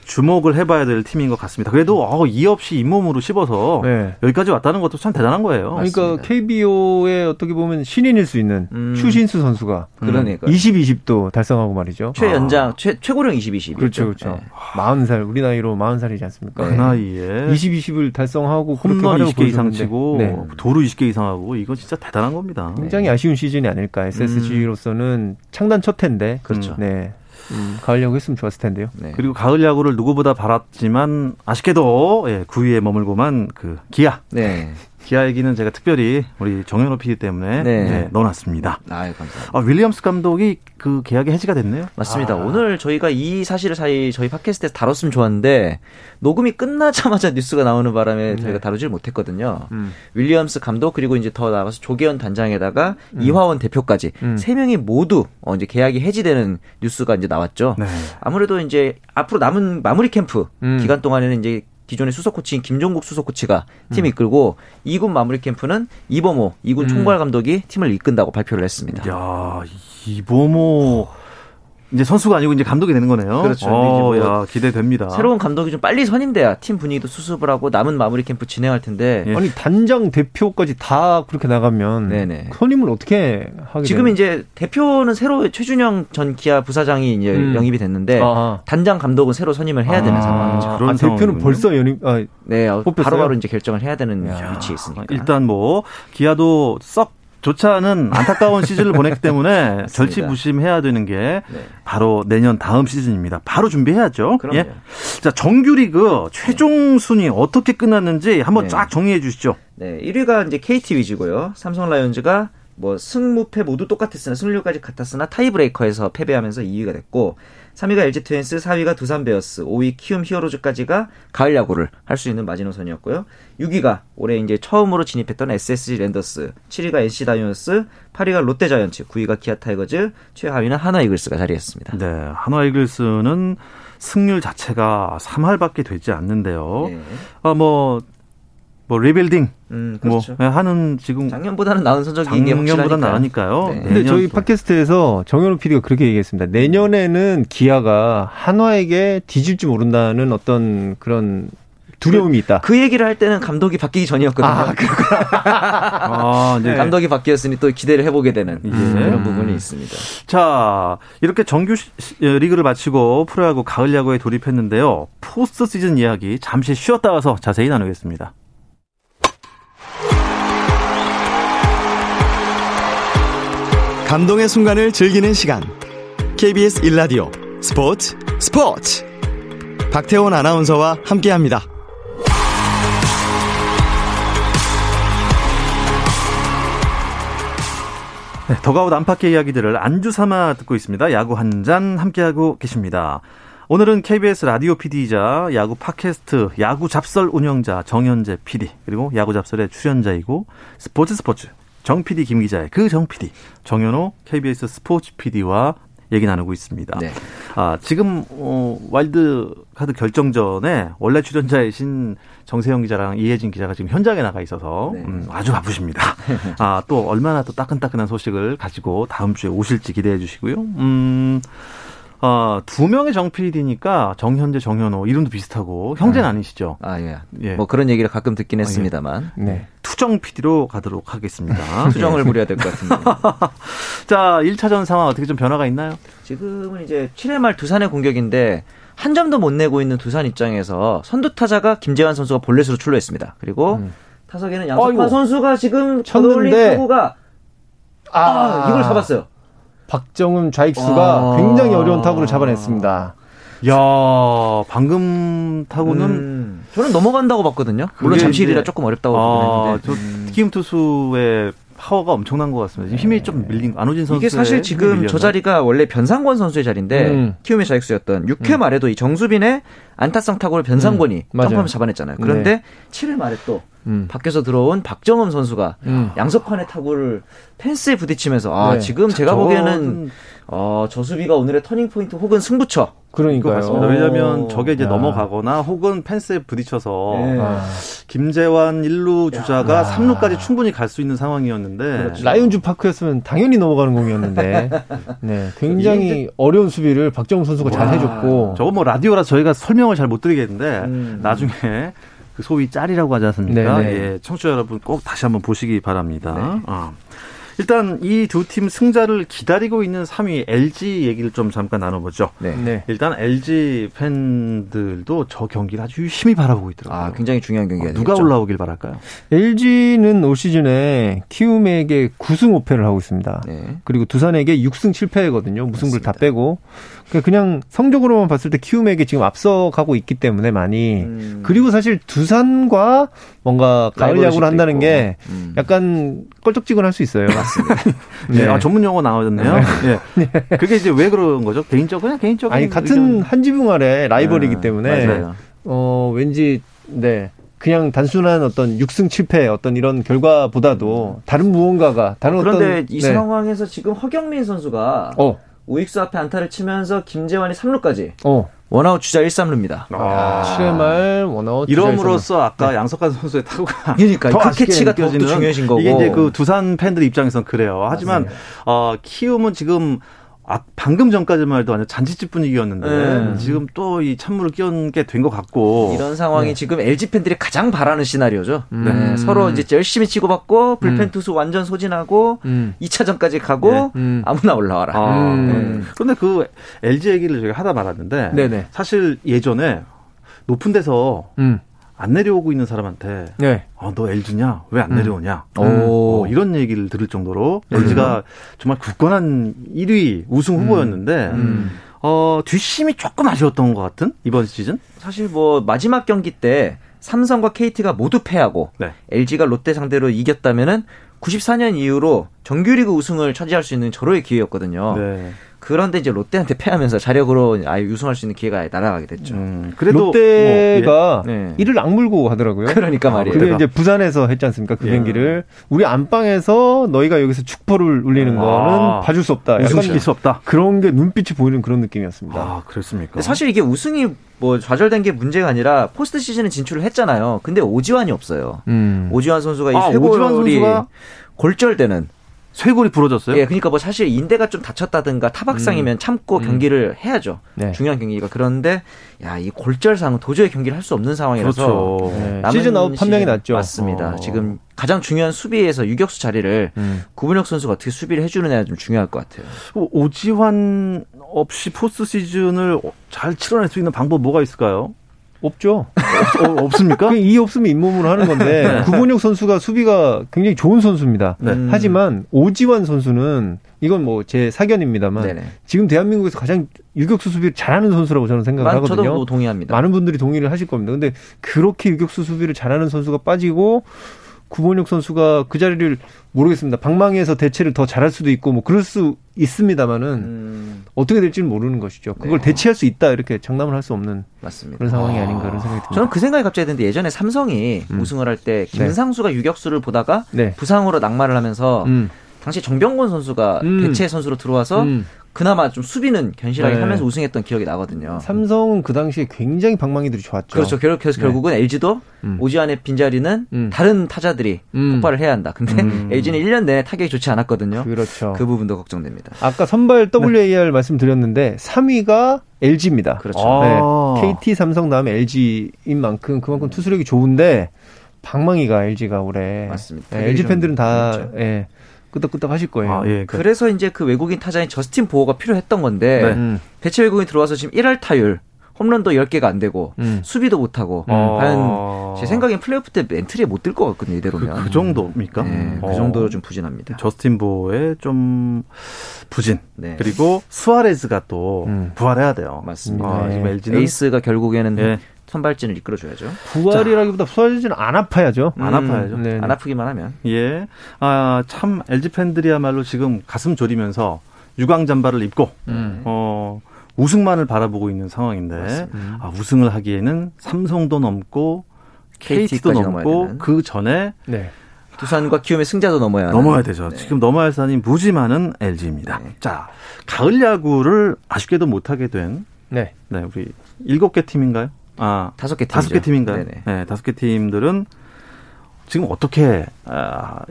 [0.03, 1.71] 주목을 해봐야 될 팀인 것 같습니다.
[1.71, 4.15] 그래도 어, 이 없이 잇몸으로 씹어서 네.
[4.24, 5.75] 여기까지 왔다는 것도 참 대단한 거예요.
[5.75, 6.24] 그러니까 맞습니다.
[6.27, 8.95] KBO에 어떻게 보면 신인일 수 있는 음.
[8.98, 12.13] 추신수 선수가 그러니까 20, 20도 달성하고 말이죠.
[12.15, 12.74] 최연장 아.
[12.77, 13.77] 최 최고령 20, 20.
[13.77, 14.29] 그렇죠, 그렇죠.
[14.31, 14.41] 네.
[14.74, 16.67] 40살 우리 나이로 40살이지 않습니까?
[16.67, 20.38] 그 나이에 20, 20을 달성하고 홈런 20개 이상 치고 네.
[20.57, 22.74] 도루 20개 이상 하고 이건 진짜 대단한 겁니다.
[22.77, 26.75] 굉장히 아쉬운 시즌이 아닐까 SSG로 서는 창단 첫 해인데 그렇죠.
[26.77, 27.13] 네.
[27.51, 28.89] 음, 가을 야구 했으면 좋았을 텐데요.
[28.93, 29.11] 네.
[29.15, 34.21] 그리고 가을 야구를 누구보다 바랐지만 아쉽게도 예, 9위에 머물고만 그 기아.
[34.31, 34.73] 네.
[35.03, 37.84] 기아 얘기는 제가 특별히 우리 정현호 PD 때문에 네.
[37.84, 38.79] 네, 넣어놨습니다.
[38.89, 39.51] 아, 감사합니다.
[39.53, 41.88] 아, 윌리엄스 감독이 그 계약이 해지가 됐네요.
[41.96, 42.36] 맞습니다.
[42.36, 42.38] 아.
[42.38, 45.79] 오늘 저희가 이 사실을 사이 저희 팟캐스트에서 다뤘으면 좋았는데
[46.20, 48.41] 녹음이 끝나자마자 뉴스가 나오는 바람에 네.
[48.41, 49.68] 저희가 다루질 못했거든요.
[49.72, 49.91] 음.
[50.13, 53.22] 윌리엄스 감독 그리고 이제 더 나가서 조계현 단장에다가 음.
[53.22, 54.38] 이화원 대표까지 음.
[54.38, 57.75] 세 명이 모두 어 이제 계약이 해지되는 뉴스가 이제 나왔죠.
[57.79, 57.86] 네.
[58.22, 60.77] 아무래도 이제 앞으로 남은 마무리 캠프 음.
[60.79, 64.10] 기간 동안에는 이제 기존의 수석 코치인 김종국 수석 코치가 팀 음.
[64.10, 66.88] 이끌고 2군 마무리 캠프는 이범호 2군 음.
[66.88, 69.10] 총괄 감독이 팀을 이끈다고 발표를 했습니다.
[69.10, 69.62] 야,
[70.05, 71.08] 이범호
[71.91, 73.41] 이제 선수가 아니고 이제 감독이 되는 거네요.
[73.41, 73.67] 그렇죠.
[73.69, 75.10] 어, 야, 기대됩니다.
[75.10, 79.24] 새로운 감독이 좀 빨리 선임돼야 팀 분위기도 수습을 하고 남은 마무리 캠프 진행할 텐데.
[79.27, 79.36] 예.
[79.36, 82.50] 아니 단장 대표까지 다 그렇게 나가면 네네.
[82.53, 84.13] 선임을 어떻게 하게 지금 되나?
[84.13, 87.55] 이제 대표는 새로 최준영 전 기아 부사장이 이제 음.
[87.55, 88.62] 영입이 됐는데 아하.
[88.65, 90.77] 단장 감독은 새로 선임을 해야 되는 아, 상황이죠.
[90.77, 94.51] 그런 아, 대표는 벌써 영입 아, 네, 바로바로 바로 이제 결정을 해야 되는 야.
[94.53, 95.05] 위치에 있으니까.
[95.10, 97.18] 일단 뭐 기아도 썩
[97.75, 101.65] 않은 안타까운 시즌을 보냈기 때문에 절치부심해야 되는 게 네.
[101.84, 103.41] 바로 내년 다음 시즌입니다.
[103.46, 104.38] 바로 준비해야죠.
[104.39, 104.58] 그럼요.
[104.58, 104.72] 예.
[105.22, 108.69] 자, 정규리그 최종 순위 어떻게 끝났는지 한번 네.
[108.69, 109.55] 쫙 정리해 주시죠.
[109.75, 111.53] 네, 1위가 이제 KT 위즈고요.
[111.55, 117.38] 삼성 라이온즈가 뭐 승무패 모두 똑같았으나 승률까지 같았으나 타이브레이커에서 패배하면서 2위가 됐고
[117.79, 123.25] 3위가 LG 트윈스, 4위가 두산 베어스, 5위 키움 히어로즈까지가 가을 야구를 할 수 있는 마지노선이었고요.
[123.62, 129.55] 6위가 올해 이제 처음으로 진입했던 SSG 랜더스, 7위가 NC 다이노스, 8위가 롯데 자이언츠, 9위가 기아
[129.55, 131.98] 타이거즈, 최하위는 한화 이글스가 자리했습니다.
[131.98, 132.05] 네,
[132.36, 133.55] 한화 이글스는
[134.00, 136.88] 승률 자체가 3할밖에 되지 않는데요.
[136.89, 137.01] 네.
[137.43, 138.01] 아, 뭐,
[138.89, 140.36] 뭐 리빌딩 음, 뭐, 그렇죠.
[140.39, 143.67] 뭐 하는 지금 작년보다는 나은 성적이 작년보다 나으니까요.
[143.69, 143.81] 네.
[143.84, 146.48] 근데 저희 팟캐스트에서 정현호 PD가 그렇게 얘기했습니다.
[146.48, 151.51] 내년에는 기아가 한화에게 뒤질지 모른다는 어떤 그런
[152.00, 152.62] 두려움이 있다.
[152.62, 154.51] 그, 그 얘기를 할 때는 감독이 바뀌기 전이었거든요.
[154.51, 154.74] 아,
[155.43, 156.74] 아, 네.
[156.74, 158.69] 감독이 바뀌었으니 또 기대를 해보게 되는 예.
[158.69, 159.96] 그런 부분이 있습니다.
[160.25, 161.75] 자, 이렇게 정규
[162.22, 165.10] 리그를 마치고 프로야구 가을 야구에 돌입했는데요.
[165.22, 168.34] 포스트 시즌 이야기 잠시 쉬었다 와서 자세히 나누겠습니다.
[174.10, 175.62] 감동의 순간을 즐기는 시간.
[176.36, 177.30] KBS 일라디오
[177.62, 179.06] 스포츠 스포츠.
[179.94, 181.62] 박태원 아나운서와 함께합니다.
[188.48, 191.12] 네, 더가웃 안팎의 이야기들을 안주 삼아 듣고 있습니다.
[191.12, 193.22] 야구 한 잔 함께하고 계십니다.
[193.67, 200.48] 오늘은 KBS 라디오 PD이자 야구 팟캐스트 야구 잡설 운영자 정현재 PD 그리고 야구 잡설의 출연자이고
[200.80, 201.50] 스포츠 스포츠
[201.89, 203.32] 정 PD 김 기자의 그 정 PD
[203.63, 205.73] 정현호 KBS 스포츠 PD와
[206.12, 206.99] 얘기 나누고 있습니다.
[206.99, 207.12] 네.
[207.56, 214.39] 아, 지금 어 와일드 카드 결정전에 원래 출연자이신 정세영 기자랑 이혜진 기자가 지금 현장에 나가
[214.41, 215.02] 있어서 네.
[215.02, 215.99] 음, 아주 바쁘십니다.
[216.60, 220.56] 아, 또 얼마나 또 따끈따끈한 소식을 가지고 다음 주에 오실지 기대해 주시고요.
[220.62, 221.41] 음.
[222.21, 226.36] 어, 두 명의 정 PD니까 정현재, 정현호 이름도 비슷하고 형제는 음.
[226.36, 226.77] 아니시죠?
[226.82, 227.19] 아 예.
[227.41, 227.55] 예.
[227.55, 229.23] 뭐 그런 얘기를 가끔 듣긴 했습니다만.
[229.23, 229.41] 아, 예.
[229.43, 229.67] 네.
[229.84, 231.58] 투정 PD로 가도록 하겠습니다.
[231.89, 232.99] 투정을 부려야 될 것 같습니다.
[234.08, 235.97] 자, 1차전 상황 어떻게 좀 변화가 있나요?
[236.23, 238.63] 지금은 이제 7회 말 두산의 공격인데
[238.95, 243.36] 한 점도 못 내고 있는 두산 입장에서 선두 타자가 김재환 선수가 볼넷으로 출루했습니다.
[243.39, 243.93] 그리고 음.
[244.27, 247.15] 타석에는 양석환 선수가 지금 쳤는데 타구가
[248.12, 249.27] 아, 아, 이걸 잡았어요.
[249.89, 253.13] 박정훈 좌익수가 아~ 굉장히 어려운 타구를 잡아냈습니다.
[253.67, 253.75] 야
[254.69, 257.88] 방금 타구는 음, 저는 넘어간다고 봤거든요.
[257.99, 259.82] 물론 잠실이라 조금 어렵다고 아, 했는데.
[259.86, 260.23] 저 음.
[260.28, 262.98] 특임 투수의 파워가 엄청난 것 같습니다.
[262.98, 263.24] 힘이 네.
[263.24, 267.36] 좀 밀린 안우진 선수 이게 사실 지금 저 자리가 원래 변상권 선수의 자리인데 음.
[267.44, 268.60] 키움의 좌익수였던 6회 음.
[268.60, 269.62] 말에도 이 정수빈의
[269.96, 271.39] 안타성 타구를 변상권이 음.
[271.39, 272.18] 점프하면서 잡아냈잖아요.
[272.22, 272.63] 그런데 네.
[272.92, 274.08] 7회 말에 또 음.
[274.10, 276.12] 밖에서 들어온 박정흠 선수가 음.
[276.18, 277.24] 양석환의 타구를
[277.58, 278.80] 펜스에 부딪히면서 아 네.
[278.80, 280.12] 지금 제가 보기에는
[280.48, 282.98] 어, 저 수비가 오늘의 터닝 포인트 혹은 승부처.
[283.12, 283.72] 그러니까요.
[283.82, 284.88] 왜냐하면 저게 이제 야.
[284.88, 287.38] 넘어가거나 혹은 펜스에 부딪혀서 네.
[288.08, 289.84] 김재환 1루 주자가 야.
[289.84, 292.24] 3루까지 충분히 갈 수 있는 상황이었는데 그렇죠.
[292.24, 294.69] 라이온즈 파크였으면 당연히 넘어가는 공이었는데
[295.22, 297.72] 네, 굉장히 어려운 수비를 박정우 선수가 와.
[297.86, 301.19] 잘 해줬고 저거 뭐 라디오라 저희가 설명을 잘 못 드리겠는데 음.
[301.22, 301.52] 나중에
[302.36, 303.78] 그 소위 짤이라고 하지 않습니까?
[303.78, 303.89] 네네.
[303.91, 304.00] 네.
[304.13, 306.34] 예, 청취자 여러분 꼭 다시 한번 보시기 바랍니다.
[306.34, 306.62] 네.
[306.67, 306.93] 어.
[307.60, 312.30] 일단 이 두 팀 승자를 기다리고 있는 3위 LG 얘기를 좀 잠깐 나눠보죠.
[312.39, 312.56] 네.
[312.56, 312.84] 네.
[312.88, 317.00] 일단 LG 팬들도 저 경기를 아주 유심히 바라보고 있더라고요.
[317.08, 318.24] 아, 굉장히 중요한 경기가 어, 누가 되겠죠.
[318.26, 318.98] 올라오길 바랄까요?
[319.32, 323.43] LG는 올 시즌에 키움에게 9승 5패를 하고 있습니다.
[323.45, 323.78] 네.
[323.84, 325.69] 그리고 두산에게 6승 7패거든요.
[325.69, 326.60] 무승부를 다 빼고.
[327.10, 331.39] 그러니까 그냥 성적으로만 봤을 때 키움에게 지금 앞서가고 있기 때문에 많이 음.
[331.43, 333.10] 그리고 사실 두산과
[333.41, 334.80] 뭔가 가을 야구를 한다는 있고.
[334.82, 335.54] 게 음.
[335.58, 337.28] 약간 껄쩍지근할 수 있어요.
[337.28, 337.76] 맞습니다.
[338.30, 338.41] 네.
[338.43, 338.48] 네.
[338.48, 339.54] 아, 전문 용어 나오셨네요.
[339.84, 340.00] 네.
[340.15, 340.58] 네.
[340.58, 341.63] 그게 이제 왜 그런 거죠?
[341.63, 344.62] 개인적 그냥 개인적 아니 같은 한 지붕 아래 라이벌이기 네.
[344.62, 345.36] 때문에 맞아요.
[345.63, 347.32] 어 왠지 네.
[347.58, 353.13] 그냥 단순한 어떤 6승 7패 어떤 이런 결과보다도 다른 무언가가 다른 그런데 어떤 이 네.
[353.13, 355.38] 상황에서 지금 허경민 선수가 어.
[355.69, 358.13] 우익수 앞에 안타를 치면서 김재환이 3루까지.
[358.25, 358.49] 어.
[358.71, 359.86] 원아웃 주자 1, 3루입니다.
[359.91, 360.43] 아.
[360.58, 362.75] 7회 말 원아웃 이므로써 아까 네.
[362.75, 367.45] 양석환 선수의 타구가 그러니까 그 캐치가 더 중요해진 거고 이게 이제 그 두산 팬들 입장에선
[367.45, 367.88] 그래요.
[367.89, 368.27] 하지만
[368.65, 369.99] 어, 키움은 지금
[370.51, 373.38] 아, 방금 전까지만 해도 완전 잔치집 분위기였는데 네.
[373.38, 376.53] 지금 또 이 찬물을 끼얹 게 된 것 같고 이런 상황이 네.
[376.55, 378.63] 지금 LG 팬들이 가장 바라는 시나리오죠.
[378.71, 378.83] 음.
[378.83, 379.17] 네.
[379.17, 381.12] 서로 이제 열심히 치고받고 불펜 음.
[381.12, 382.73] 투수 완전 소진하고 음.
[382.81, 383.91] 2차전까지 가고 네.
[383.95, 384.21] 음.
[384.25, 384.93] 아무나 올라와라.
[384.97, 385.33] 아.
[385.35, 385.85] 음.
[385.95, 386.47] 그런데 그
[386.81, 388.67] LG 얘기를 저희가 하다 말았는데 네네.
[388.71, 389.81] 사실 예전에
[390.47, 391.59] 높은 데서 음.
[392.01, 393.65] 안 내려오고 있는 사람한테 네.
[393.75, 394.63] 어, 너 LG냐?
[394.71, 395.43] 왜 안 내려오냐?
[395.59, 395.62] 음.
[395.62, 397.77] 어, 이런 얘기를 들을 정도로 네.
[397.77, 398.23] LG가
[398.57, 400.62] 정말 굳건한 1위 우승 음.
[400.63, 401.69] 후보였는데 음.
[402.01, 404.79] 어, 뒷심이 조금 아쉬웠던 것 같은 이번 시즌?
[404.97, 408.93] 사실 뭐 마지막 경기 때 삼성과 KT가 모두 패하고 네.
[409.12, 410.83] LG가 롯데 상대로 이겼다면은
[411.19, 414.95] 94년 이후로 정규리그 우승을 차지할 수 있는 절호의 기회였거든요.
[414.97, 415.31] 네.
[415.69, 419.36] 그런데 이제 롯데한테 패하면서 자력으로 아예 우승할 수 있는 기회가 날아가게 됐죠.
[419.36, 421.53] 음, 그래도 롯데가 뭐, 예.
[421.60, 422.65] 이를 악물고 하더라고요.
[422.73, 423.38] 그러니까 말이에요.
[423.38, 424.73] 그게 이제 부산에서 했지 않습니까?
[424.73, 424.95] 그 예.
[424.95, 428.41] 경기를 우리 안방에서 너희가 여기서 축포를 울리는 아.
[428.41, 429.58] 거는 봐줄 수 없다.
[429.58, 430.41] 우승시킬 수 없다.
[430.43, 432.39] 그런 게 눈빛이 보이는 그런 느낌이었습니다.
[432.39, 433.21] 아, 그렇습니까?
[433.21, 434.08] 사실 이게 우승이
[434.39, 437.41] 뭐 좌절된 게 문제가 아니라 포스트 시즌에 진출을 했잖아요.
[437.43, 438.63] 근데 오지환이 없어요.
[438.67, 439.10] 음.
[439.12, 440.63] 오지환 선수가 이 아, 쇄골이
[441.36, 442.10] 골절되는
[442.60, 443.38] 쇄골이 부러졌어요?
[443.38, 445.98] 예, 그러니까 뭐 사실 인대가 좀 다쳤다든가 타박상이면 음.
[446.00, 446.43] 참고 음.
[446.43, 447.39] 경기를 해야죠.
[447.56, 447.72] 네.
[447.72, 448.84] 중요한 경기가 그런데
[449.24, 452.17] 야, 이 골절상은 도저히 경기를 할 수 없는 상황이라서 그렇죠.
[452.19, 452.41] 네.
[452.52, 453.54] 시즌 아웃 한 명이 났죠.
[453.54, 454.15] 맞습니다.
[454.15, 454.15] 어.
[454.17, 457.04] 지금 가장 중요한 수비에서 유격수 자리를 음.
[457.15, 459.45] 구본혁 선수가 어떻게 수비를 해주느냐 좀 중요할 것 같아요.
[459.76, 464.93] 오지환 없이 포스트 시즌을 잘 치러낼 수 있는 방법 뭐가 있을까요?
[465.41, 465.86] 없죠.
[466.58, 468.82] 없, 습니까 이 없으면 잇몸으로 하는 건데 네.
[468.84, 471.38] 구본혁 선수가 수비가 굉장히 좋은 선수입니다.
[471.39, 471.67] 네.
[471.69, 475.43] 하지만 오지환 선수는 이건 뭐 제 사견입니다만 네네.
[475.65, 478.95] 지금 대한민국에서 가장 유격수 수비를 잘하는 선수라고 저는 생각을 하거든요.
[478.97, 479.73] 저도 뭐 동의합니다.
[479.73, 480.91] 많은 분들이 동의를 하실 겁니다.
[480.91, 483.84] 근데 그렇게 유격수 수비를 잘하는 선수가 빠지고
[484.49, 485.97] 구본혁 선수가 그 자리를
[486.31, 486.77] 모르겠습니다.
[486.77, 490.85] 방망이에서 대체를 더 잘할 수도 있고 뭐 그럴 수 있습니다만은 음.
[490.95, 492.13] 어떻게 될지는 모르는 것이죠.
[492.15, 492.45] 그걸 네.
[492.45, 494.77] 대체할 수 있다 이렇게 장담을 할 수 없는 맞습니다.
[494.77, 495.25] 그런 상황이 아.
[495.25, 495.95] 닌가 그런 생각이 듭니다.
[495.95, 498.01] 저는 그 생각이 갑자기 드는데 예전에 삼성이 음.
[498.01, 498.77] 우승을 할때 네.
[498.77, 499.35] 김상수가 네.
[499.35, 500.53] 유격수를 보다가 네.
[500.55, 502.09] 부상으로 낙마를 하면서 음.
[502.43, 503.81] 당시 정병곤 선수가 음.
[503.83, 505.05] 대체 선수로 들어와서 음.
[505.34, 506.82] 그나마 좀 수비는 견실하게 네.
[506.82, 508.20] 하면서 우승했던 기억이 나거든요.
[508.22, 510.48] 삼성은 그 당시에 굉장히 방망이들이 좋았죠.
[510.50, 510.80] 그렇죠.
[510.80, 511.22] 그래서 네.
[511.22, 512.38] 결국은 LG도 음.
[512.39, 513.70] 오지환의 빈자리는 음.
[513.72, 514.94] 다른 타자들이 음.
[514.94, 515.54] 폭발을 해야 한다.
[515.56, 516.10] 근데 음.
[516.12, 517.84] LG는 1년 내내 타격이 좋지 않았거든요.
[517.84, 518.34] 그렇죠.
[518.38, 519.32] 그 부분도 걱정됩니다.
[519.42, 520.72] 아까 선발 WAR 네.
[520.72, 523.20] 말씀드렸는데 3위가 LG입니다.
[523.20, 523.39] 그렇죠.
[523.39, 523.80] 네.
[523.82, 524.15] 아.
[524.22, 527.70] KT, 삼성 다음에 LG인 만큼 그만큼 투수력이 좋은데
[528.22, 530.18] 방망이가 LG가 올해 맞습니다.
[530.18, 531.68] 네, LG 팬들은 다 예.
[532.12, 532.93] 끄덕끄덕 하실 거예요.
[532.93, 533.26] 아, 예.
[533.26, 536.34] 그 그래서 이제 그 외국인 타자인 저스틴 보호가 필요했던 건데 네.
[536.34, 536.60] 음.
[536.82, 538.39] 대체 외국인 들어와서 지금 1할 타율
[538.80, 540.22] 홈런도 10개가 안 되고 음.
[540.24, 541.13] 수비도 못 하고 음.
[541.13, 545.43] 과연 제 생각엔 플레이오프 때 멘트리에 못 들 것 같거든요 이대로면 그, 그 정도입니까?
[545.43, 545.93] 네, 그 어.
[545.93, 546.95] 정도로 좀 부진합니다.
[546.98, 548.63] 저스틴 보의 좀
[549.30, 549.95] 부진 네.
[549.98, 551.91] 그리고 수아레즈가 또 음.
[551.95, 552.63] 부활해야 돼요.
[552.65, 553.06] 맞습니다.
[553.08, 555.00] 어, 지금 LG는 에이스가 결국에는 네.
[555.30, 556.30] 선발진을 이끌어줘야죠.
[556.52, 558.54] 부활이라기보다 수아레즈는 안 아파야죠.
[558.58, 559.15] 안 아파야죠.
[559.15, 560.13] 음, 안 아프기만 하면.
[560.26, 560.68] 예.
[561.00, 564.22] 아, 참 LG 팬들이야말로 지금 가슴 졸이면서
[564.58, 566.02] 유광 잠바를 입고 음.
[566.04, 566.62] 어
[566.98, 568.89] 우승만을 바라보고 있는 상황인데
[569.20, 571.63] 아, 우승을 하기에는 삼성도 넘고
[572.20, 574.52] KT도 넘고 그 전에 네.
[574.98, 576.89] 두산과 키움의 승자도 넘어야 넘어야 되죠.
[576.89, 576.98] 네.
[576.98, 579.20] 지금 넘어야 할 산이 무지 많은 LG입니다.
[579.24, 579.36] 네.
[579.39, 579.70] 자,
[580.06, 582.94] 가을 야구를 아쉽게도 못 하게 된 네.
[583.08, 583.48] 네, 우리
[583.86, 584.70] 일곱 개 팀인가요?
[584.99, 585.73] 아, 다섯 개 팀.
[585.73, 586.38] 다섯 개 팀인가요?
[586.38, 586.62] 네네.
[586.65, 587.85] 네, 다섯 개 팀들은
[588.88, 590.41] 지금 어떻게 아,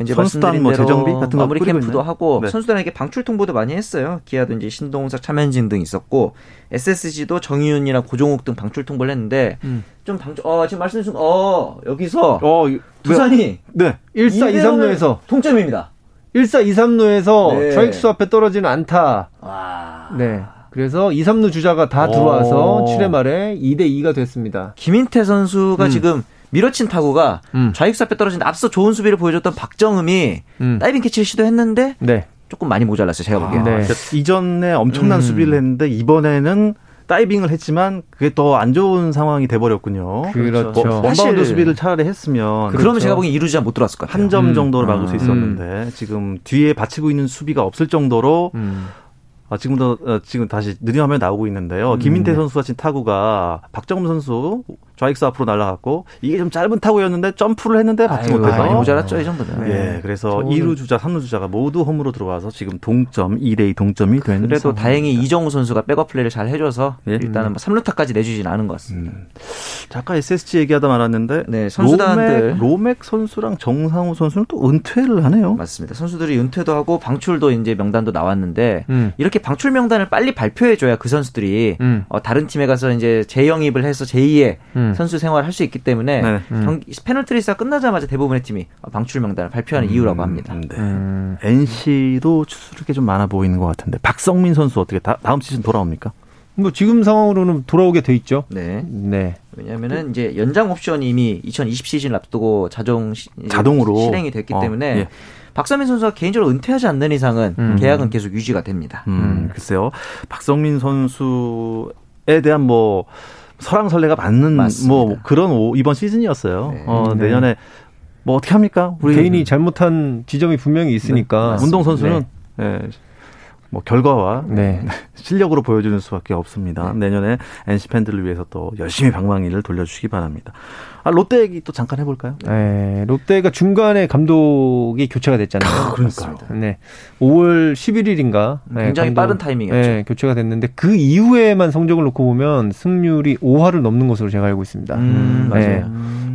[0.00, 2.00] 이제 선수단 뭐 재정비 같은 거 마무리 캠프도?
[2.00, 2.48] 하고 네.
[2.48, 4.20] 선수단에게 방출 통보도 많이 했어요.
[4.24, 6.34] 기아도 이제 신동석, 차면진 등 있었고
[6.70, 9.84] SSG도 정희윤이나 고종욱 등 방출 통보를 했는데 음.
[10.04, 12.66] 좀 방출 어 지금 말씀해 주신 어 여기서 어
[13.02, 13.98] 두산이 네.
[14.14, 15.90] 1 4 2 3루에서 동점입니다.
[16.34, 17.72] 1사 2, 3루에서 네.
[17.72, 19.28] 좌익수 앞에 떨어지는 안타.
[19.40, 20.08] 와.
[20.16, 20.42] 네.
[20.72, 24.72] 그래서 2, 3루 주자가 다 들어와서 7회 말에 2대 2가 됐습니다.
[24.76, 25.90] 김인태 선수가 음.
[25.90, 27.72] 지금 밀어친 타구가 음.
[27.74, 30.78] 좌익수 앞에 떨어진 앞서 좋은 수비를 보여줬던 박정음이 음.
[30.80, 32.26] 다이빙 캐치를 시도했는데 네.
[32.48, 33.24] 조금 많이 모자랐어요.
[33.24, 33.60] 제가 보기에.
[33.60, 33.82] 아, 네.
[34.18, 35.22] 이전에 엄청난 음.
[35.22, 36.74] 수비를 했는데 이번에는
[37.06, 40.32] 다이빙을 했지만 그게 더 안 좋은 상황이 돼버렸군요.
[40.32, 40.84] 그렇죠.
[40.84, 42.78] 뭐, 원바운드 수비를 차라리 했으면 그렇죠.
[42.78, 44.22] 그러면 제가 보기엔 2루 주자 못 들어왔을 것 같아요.
[44.22, 44.54] 한점 음.
[44.54, 45.16] 정도로 막을 수 음.
[45.16, 45.92] 있었는데 음.
[45.94, 48.86] 지금 뒤에 받치고 있는 수비가 없을 정도로 음.
[49.52, 51.92] 아, 지금도 어, 지금 다시 느린 화면 나오고 있는데요.
[51.92, 51.98] 음.
[51.98, 54.64] 김인태 선수가 친 타구가 박정음 선수
[54.96, 59.70] 좌익수 앞으로 날아갔고 이게 좀 짧은 타구였는데 점프를 했는데 받지 못해서 많이 모자랐죠 이 정도는.
[59.70, 64.42] 예, 그래서 2루 주자, 3루 주자가 모두 홈으로 들어와서 지금 동점 2대2 동점이 된.
[64.42, 64.82] 그래도 상황입니다.
[64.82, 67.14] 다행히 이정후 선수가 백업 플레이를 잘 해줘서 예.
[67.14, 69.12] 일단은 뭐 3루타까지 내주진 않은 것 같습니다.
[69.16, 69.26] 음.
[69.94, 75.54] 아까 SSG 얘기하다 말았는데 네, 선수단들 로맥, 로맥 선수랑 정상호 선수는 또 은퇴를 하네요.
[75.54, 75.94] 맞습니다.
[75.94, 79.12] 선수들이 은퇴도 하고 방출도 이제 명단도 나왔는데 음.
[79.16, 82.04] 이렇게 방출 명단을 빨리 발표해줘야 그 선수들이 음.
[82.08, 84.56] 어, 다른 팀에 가서 이제 재영입을 해서 제2의
[84.88, 84.94] 음.
[84.94, 86.40] 선수 생활을 할 수 있기 때문에 네.
[86.50, 86.62] 음.
[86.64, 89.94] 경기 페넌트레이스가 끝나자마자 대부분의 팀이 방출 명단을 발표하는 음.
[89.94, 90.54] 이유라고 합니다.
[90.54, 90.76] 네.
[90.78, 91.36] 음.
[91.42, 96.12] NC도 추스를 좀 많아 보이는 것 같은데 박성민 선수 어떻게 다, 다음 시즌 돌아옵니까?
[96.54, 98.44] 뭐 지금 상황으로는 돌아오게 돼 있죠.
[98.48, 98.84] 네.
[98.88, 99.36] 네.
[99.56, 103.12] 왜냐하면은 이제 연장 옵션이 이미 2020 시즌 앞두고 자동
[103.48, 104.60] 자동으로 실행이 됐기 어.
[104.60, 105.08] 때문에 예.
[105.54, 107.76] 박성민 선수가 개인적으로 은퇴하지 않는 이상은 음.
[107.78, 109.04] 계약은 계속 유지가 됩니다.
[109.08, 109.50] 음, 음.
[109.52, 109.90] 글쎄요.
[110.28, 113.04] 박성민 선수에 대한 뭐
[113.62, 114.92] 설왕설래가 맞는 맞습니다.
[114.92, 116.70] 뭐 그런 오, 이번 시즌이었어요.
[116.74, 116.84] 네.
[116.86, 117.24] 어, 네.
[117.24, 117.56] 내년에
[118.24, 118.94] 뭐 어떻게 합니까?
[119.00, 121.64] 우리 개인이 잘못한 지점이 분명히 있으니까 네.
[121.64, 122.24] 운동 선수는
[122.56, 122.78] 네.
[122.78, 122.88] 네.
[123.70, 124.84] 뭐 결과와 네.
[125.22, 126.92] 실력으로 보여주는 수밖에 없습니다.
[126.94, 127.08] 네.
[127.08, 130.52] 내년에 NC 팬들을 위해서 또 열심히 방망이를 돌려주시기 바랍니다.
[131.04, 132.36] 아, 롯데 얘기 또 잠깐 해볼까요?
[132.44, 135.70] 네, 롯데가 중간에 감독이 교체가 됐잖아요.
[135.70, 136.36] 아, 그러니까요.
[136.50, 136.78] 네,
[137.20, 139.88] 5월 11일인가 네, 굉장히 감독, 빠른 타이밍이었죠.
[139.88, 144.94] 네, 교체가 됐는데 그 이후에만 성적을 놓고 보면 승률이 5할을 넘는 것으로 제가 알고 있습니다.
[144.94, 145.66] 음, 맞아요.
[145.66, 145.84] 네.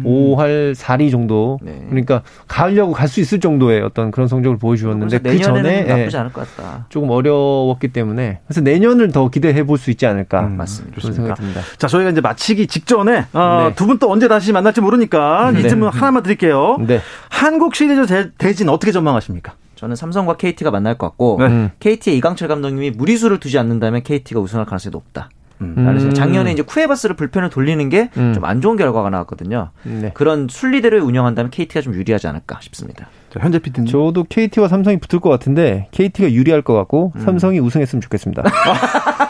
[0.04, 1.60] 5할 4리 정도.
[1.62, 1.86] 네.
[1.90, 6.46] 그러니까 가려고 갈 수 있을 정도의 어떤 그런 성적을 보여주었는데 그 전에 나쁘지 않을 것
[6.56, 6.86] 같다.
[6.90, 10.42] 조금 어려웠기 때문에 그래서 내 년을 더 기대해 볼 수 있지 않을까.
[10.48, 10.98] 음, 맞습니다.
[11.00, 11.62] 그런 생각이 듭니다.
[11.78, 13.76] 자, 저희가 이제 마치기 직전에 어, 네.
[13.76, 15.60] 두분 또 언제 다시 만날지 모르니까 네.
[15.60, 16.78] 이 질문 하나만 드릴게요.
[16.80, 17.00] 네.
[17.30, 19.54] 한국 시리즈 대진 어떻게 전망하십니까?
[19.76, 21.72] 저는 삼성과 KT가 만날 것 같고 네.
[21.80, 25.30] KT의 이강철 감독님이 무리수를 두지 않는다면 KT가 우승할 가능성이 높다.
[25.62, 26.12] 음.
[26.14, 28.62] 작년에 이제 쿠에바스를 불펜을 돌리는 게 좀안 음.
[28.62, 29.70] 좋은 결과가 나왔거든요.
[29.84, 30.12] 네.
[30.14, 33.08] 그런 순리대로 운영한다면 KT가 좀 유리하지 않을까 싶습니다.
[33.34, 33.92] 자, 현재 피디님.
[33.92, 37.22] 저도 KT와 삼성이 붙을 것 같은데 KT가 유리할 것 같고 음.
[37.22, 38.44] 삼성이 우승했으면 좋겠습니다.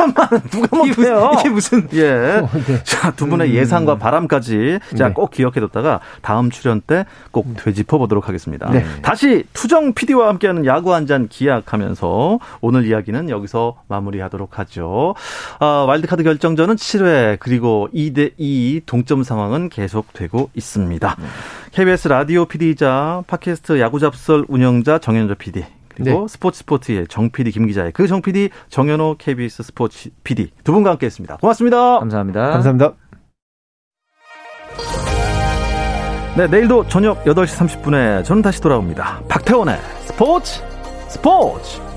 [0.00, 1.32] 그런 말은 누가 못해요?
[1.38, 2.10] 이게 무슨 예.
[2.42, 2.82] 어, 네.
[2.84, 3.54] 자, 두 분의 음.
[3.54, 5.12] 예상과 바람까지 자, 네.
[5.14, 8.70] 꼭 기억해뒀다가 다음 출연 때 꼭 되짚어 보도록 하겠습니다.
[8.70, 8.84] 네.
[9.02, 15.14] 다시 투정 PD와 함께하는 야구 한 잔 기약하면서 오늘 이야기는 여기서 마무리하도록 하죠.
[15.58, 21.16] 아, 와일드카드 결정전은 7회 그리고 2대 2 동점 상황은 계속되고 있습니다.
[21.18, 21.24] 네.
[21.72, 25.64] KBS 라디오 PD이자 팟캐스트 야구 잡설 운영자 정현조 PD
[26.02, 26.28] 그리고 네.
[26.28, 30.90] 스포츠 스포츠의 정 PD 김 기자의 그 정 PD 정현호 KBS 스포츠 PD 두 분과
[30.90, 31.36] 함께했습니다.
[31.36, 31.98] 고맙습니다.
[32.00, 32.50] 감사합니다.
[32.50, 32.94] 감사합니다.
[36.36, 39.22] 네, 내일도 저녁 8시 30분에 저는 다시 돌아옵니다.
[39.28, 40.62] 박태원의 스포츠
[41.08, 41.89] 스포츠!